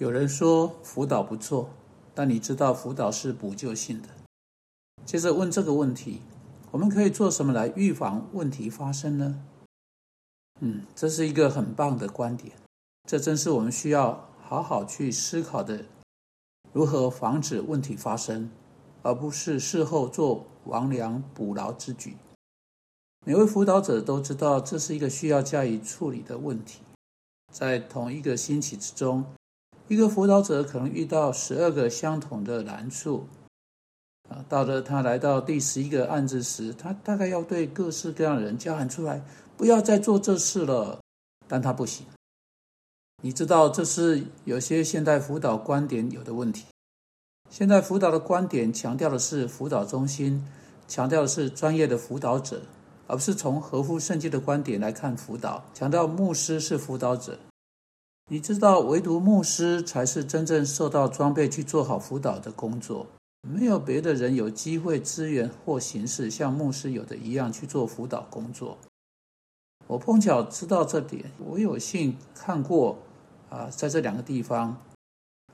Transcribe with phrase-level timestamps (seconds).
[0.00, 1.68] 有人说辅导不错，
[2.14, 4.08] 但你知道辅导是补救性的。
[5.04, 6.22] 接着问这个问题：
[6.70, 9.44] 我们可以做什么来预防问题发生呢？
[10.60, 12.54] 嗯，这是一个很棒的观点。
[13.06, 15.84] 这正是我们需要好好去思考的：
[16.72, 18.50] 如何防止问题发生，
[19.02, 22.16] 而不是事后做亡羊补牢之举。
[23.26, 26.80] 每位辅导者都知道，这是一个需要加以处理的问题。
[27.52, 29.22] 在同一个星期之中。
[29.90, 33.26] 一个辅导者可能遇到十二个相同的难处，
[34.28, 39.20] 啊，到了他来到第十一个案子时，他大概要对各式各样的人叫喊出来，
[39.56, 41.00] 不要再做这事了，
[41.48, 42.06] 但他不行。
[43.20, 46.66] 你知道，这是有些现代辅导观点有的问题。
[47.50, 50.46] 现代辅导的观点强调的是辅导中心，
[50.86, 52.62] 强调的是专业的辅导者，
[53.08, 57.36] 而不是从合乎圣经的观点来看辅导，强调牧师是辅导者。
[58.32, 63.04] 你知道，唯独牧师才是真正受到装备去做好辅导的工作，
[63.42, 68.78] 没有别的人有机会、资源或形式像牧师有的一样去做辅导工作。
[69.88, 72.98] 我碰巧知道这点，我有幸看过
[73.48, 74.80] 啊，在这两个地方，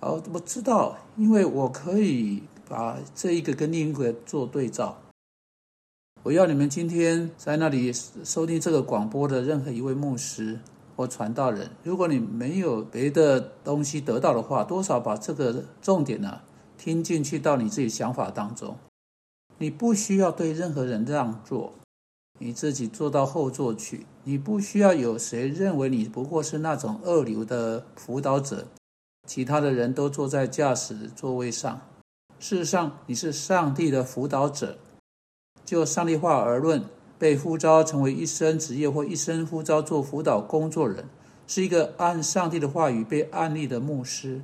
[0.01, 4.99] 哦，我知道，因为我可以把这一个跟另一个做对照。
[6.25, 7.91] 我要你们今天在那里
[8.23, 10.59] 收听这个广播的任何一位牧师。
[10.97, 16.41] 或传道人，如果你没有别的东西得到的话，多少把这个重点呢
[16.79, 18.77] 听进去到你自己想法当中。
[19.59, 21.73] 你不需要对任何人让座，
[22.39, 24.07] 你自己坐到后座去。
[24.25, 28.67] 你不需要有谁认为你不过是那种二流的辅导者，
[29.27, 31.81] 其他的人都坐在驾驶座位上。
[32.39, 34.79] 事实上，你是上帝的辅导者。
[35.65, 36.83] 就上帝话而论。
[37.19, 41.09] 被呼召成为一生职业或一生呼召做辅导工作人，
[41.47, 44.43] 是一个按上帝的话语被案例的牧师。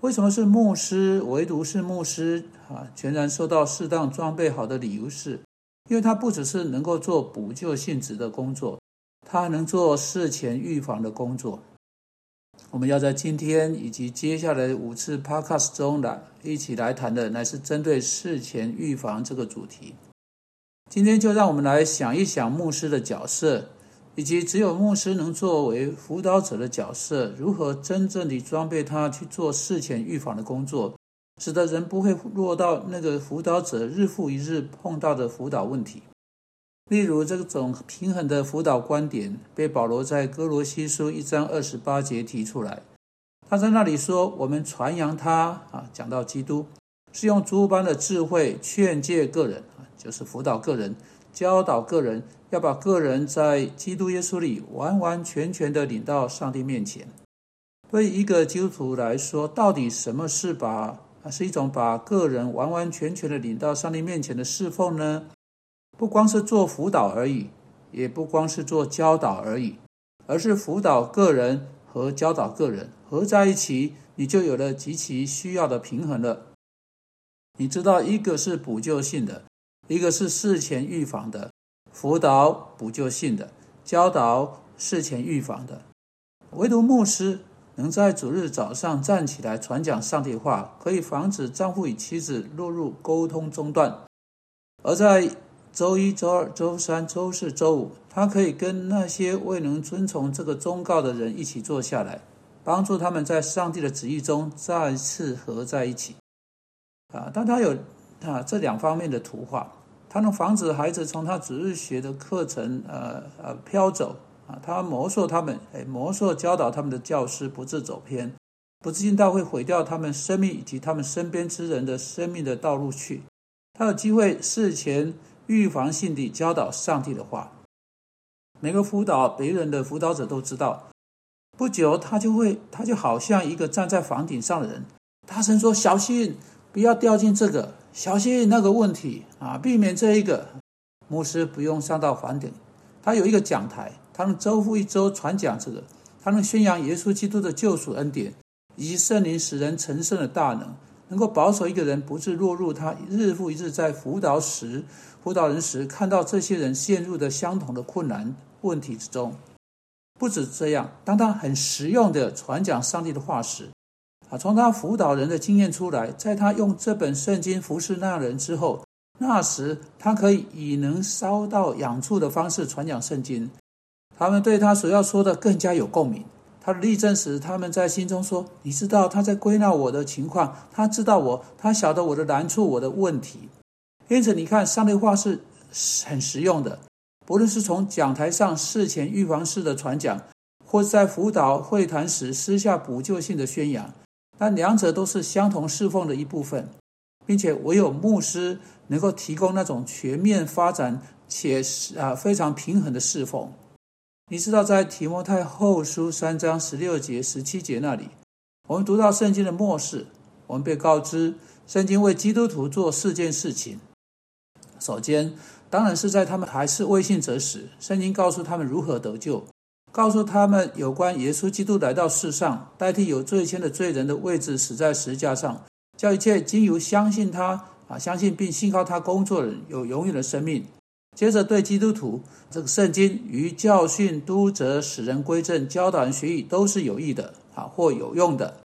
[0.00, 1.22] 为什么是牧师？
[1.22, 5.40] 唯独是牧师啊，全然受到适当装备好的理由是，
[5.88, 8.78] 因为他不只是能够做补救性质的工作，
[9.26, 11.58] 他还能做事前预防的工作。
[12.70, 19.94] 我们要在今天以及接下来五次 Podcast 中来一起来谈的，乃是针对事前预防这个主题。
[20.88, 23.70] 今天就让我们来想一想牧师的角色，
[24.14, 30.94] 以及只有牧师能作为辅导者的角色，如何真正地装备他去做事前预防的工作，
[31.42, 36.02] 使得人不会落到那个辅导者日复一日碰到的辅导问题。
[36.88, 42.82] 例如，这种平衡的辅导观点被保罗在哥罗西书一章二十八节提出来。
[43.50, 46.66] 他在那里说：“我们传扬他啊，讲到基督，
[47.12, 49.64] 是用诸般的智慧劝诫个人。”
[50.06, 50.94] 就是辅导个人、
[51.32, 57.08] 教导个人，要把个人在基督耶稣里完完全全的领到上帝面前。
[57.90, 65.26] 对一个基督徒来说，到底什么是把是一种把个人完完全全的领到上帝面前的侍奉呢？
[65.98, 67.50] 不光是做辅导而已，
[67.90, 69.78] 也不光是做教导而已，
[70.28, 76.52] 而是辅导个人和教导个人合在一起，你就有了极其需要的平衡了。
[77.58, 79.42] 你知道，一个是补救性的。
[79.88, 81.52] 一个是事前预防的
[81.92, 83.50] 辅导补救性的
[83.84, 85.82] 教导事前预防的，
[86.50, 87.38] 唯独牧师
[87.76, 94.04] 能在主日早上站起来传讲上帝话，可以防止丈夫与妻子落入沟通中断；
[94.82, 95.30] 而在
[95.72, 102.20] 周一、周二、周三、周四周五，他可以跟那些未能遵从这个忠告的人一起坐下来，
[102.64, 106.16] 帮助他们在上帝的旨意中再次合在一起。
[107.14, 107.76] 啊，当他有。
[108.24, 109.70] 啊，这两方面的图画，
[110.16, 114.16] 它能防止孩子从他主日学的课程，呃呃飘走
[114.46, 114.58] 啊。
[114.64, 118.32] 他魔术他们，哎，魔术教导他们的教师不致走偏，
[118.78, 123.24] 不自信到会毁掉他们生命以及他们身边之人的生命的道路去。
[123.78, 125.12] 他有机会事前
[125.48, 127.52] 预防性地教导上帝的话。
[128.58, 130.88] 每个辅导别人的辅导者都知道，
[131.58, 134.86] 不久他就会，他就好像一个站在房顶上的人，
[135.26, 136.38] 大声说：“小心，
[136.72, 140.46] 不要掉进这个。”小心那个问题啊，避免这一个
[141.08, 142.52] 牧师不用上到房顶，
[143.02, 145.82] 他有一个讲台，他能周复一周传讲这个，
[146.22, 148.34] 他能宣扬耶稣基督的救赎恩典
[148.76, 150.74] 以及圣灵使人成圣的大能，
[151.08, 154.84] 能够保守一个人不致落入他日复一日在辅导时
[155.24, 159.34] 辅导人时看到这些人陷入的相同的困难问题之中。
[160.20, 163.70] 不止这样，当他很实用的传讲上帝的话时。
[164.28, 168.84] 啊，从他辅导人的经验出来，在他用这本圣经服侍那人之后，
[169.18, 173.50] 那时他可以以能烧到痒处的方式传讲圣经，
[174.18, 176.24] 他们对他所要说的更加有共鸣，
[176.60, 183.48] 他的例证使他们在心中说：“你知道他在归纳我的情况，他知道我，他晓得我的难处，我的问题。
[184.08, 185.40] 因此，你看，上帝话是
[186.04, 186.78] 很实用的。
[187.24, 190.20] 不论是从讲台上事前预防式的传讲，
[190.64, 193.92] 或是在辅导会谈时私下补救性的宣扬，
[194.38, 196.68] 但两者都是相同侍奉的一部分，
[197.24, 201.62] 并且唯有牧师能够提供那种全面发展且
[201.98, 203.52] 啊非常平衡的侍奉。”
[204.28, 208.08] 你知道，在提摩太后书三章十六节、十七节那里，
[208.68, 210.06] 我们读到圣经的末世，
[210.48, 211.34] 我们被告知
[211.64, 213.78] 圣经为基督徒做四件事情。
[214.80, 215.34] 首先，
[215.70, 219.44] 当然是在他们还是未信者时，圣经告诉他们如何得救，
[219.96, 225.64] 告诉他们有关耶稣基督来到世上，代替有罪愆的罪人的位置，死在十字架上，
[225.96, 230.66] 叫一切经由相信他啊，相信并信靠他工作的人有永远的生命。
[231.16, 232.20] 接着对基督徒，
[232.50, 238.58] 这个圣经与教训、督责、使人归正、教导人学艺都是有益的啊，或有用的。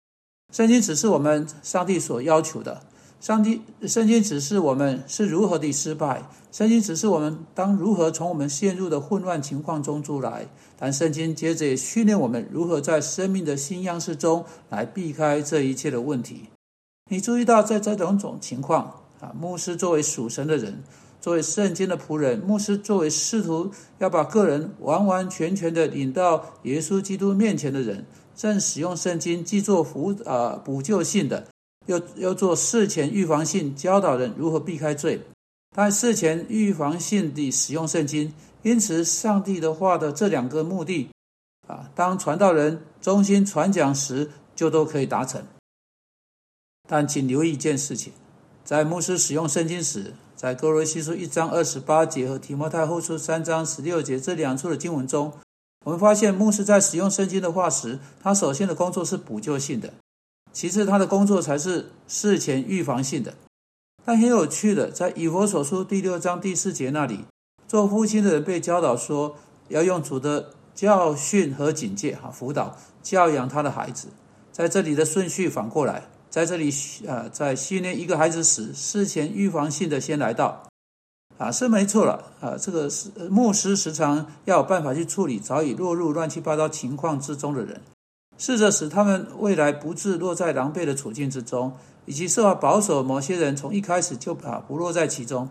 [0.52, 2.82] 圣经只是我们上帝所要求的。
[3.22, 10.48] 上帝圣经指示我们是如何的失败，圣经指示我们当如何从我们陷入的混乱情况中出来。
[10.76, 16.48] 但圣经接着也训练我们如何在生命的新样式中来避开这一切的问题。
[17.12, 20.84] 你注意到，在这两种情况啊，牧师作为属神的人。
[21.20, 23.70] 作为圣经的仆人，牧师作为试图
[24.00, 28.04] 要把个人完完全全的引到耶稣基督面前的人，
[28.36, 31.46] 正使用圣经既做辅啊补救性的，
[31.86, 35.22] 又又做事前预防性教导人如何避开罪。
[35.76, 41.10] 但事前预防性的使用圣经，因此上帝的话的这两个目的
[41.68, 45.44] 啊，当传道人忠心传讲时，就都可以达成。
[46.90, 48.12] 但请留意一件事情，
[48.66, 50.14] 在牧师使用圣经时。
[50.36, 55.32] 在哥罗西书一章二十八节和提摩太后书三章十六节这两处的经文中，
[55.86, 59.94] 我们发现牧师在使用圣经的话时，他首先的工作是补救性的，
[60.54, 63.34] 其次他的工作才是事前预防性的。
[64.04, 67.26] 但很有趣的，在以佛所书第六章第四节那里，
[67.68, 69.36] 做父亲的人被教导说，
[69.70, 74.08] 要用主的教训和警戒哈辅导教养他的孩子，
[74.52, 76.10] 在这里的顺序反过来。
[76.32, 76.72] 在这里，
[77.06, 80.64] 呃，在训练一个孩子时，事前预防性的先来到，
[81.38, 87.82] 啊，是没错了，啊，这个是牧师时常要有办法去处理早已落入乱七八糟情况之中的人，
[88.42, 91.74] 试着使他们未来不致落在狼狈的处境之中，
[92.08, 95.48] 以及设法保守某些人从一开始就啊不落在其中。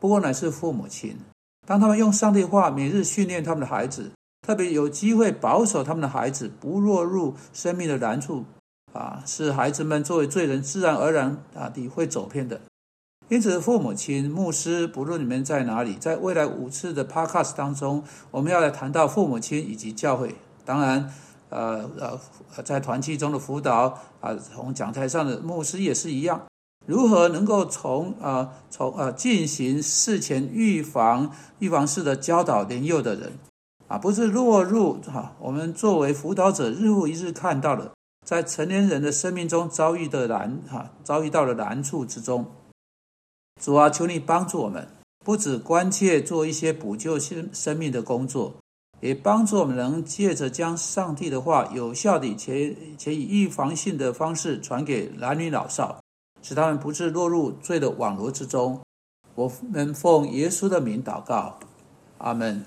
[0.00, 1.16] 不过乃是父母亲，
[1.64, 4.10] 当他们用上帝话每日训练他们的孩子，
[4.44, 8.44] 特别有机会保守他们的孩子不落入生命的难处。
[8.92, 12.60] 啊，是孩子们作为罪人，自然而然啊，你会走偏的。
[13.28, 18.02] 因此，父母亲、牧师，不论你们在哪里，在未来五次的 Podcast 当中，
[18.32, 20.34] 我们要来谈到父母亲以及教会。
[20.64, 21.10] 当然，
[21.52, 22.18] 呃
[22.56, 26.42] 呃，在团契中的辅导啊，从讲台上的牧师也是一样，
[26.86, 33.32] 如何能够从啊从呃进行事前预防、预防式的教导年幼的人
[33.88, 37.92] 啊，不是落入哈我们作为辅导者日复一日看到的。
[38.24, 42.46] 在成年人的生命中遭遇的难哈，遭遇到了难处之中，
[43.60, 44.86] 主啊，求你帮助我们，
[45.24, 48.54] 不止关切做一些补救生生命的工作，
[49.02, 56.00] 也帮助我们能借着将上帝的话有效地且且以预防性的方式传给男女老少，
[56.40, 58.80] 使他们不致落入罪的网络之中。
[59.34, 61.58] 我们奉耶稣的名祷告，
[62.18, 62.64] 阿门。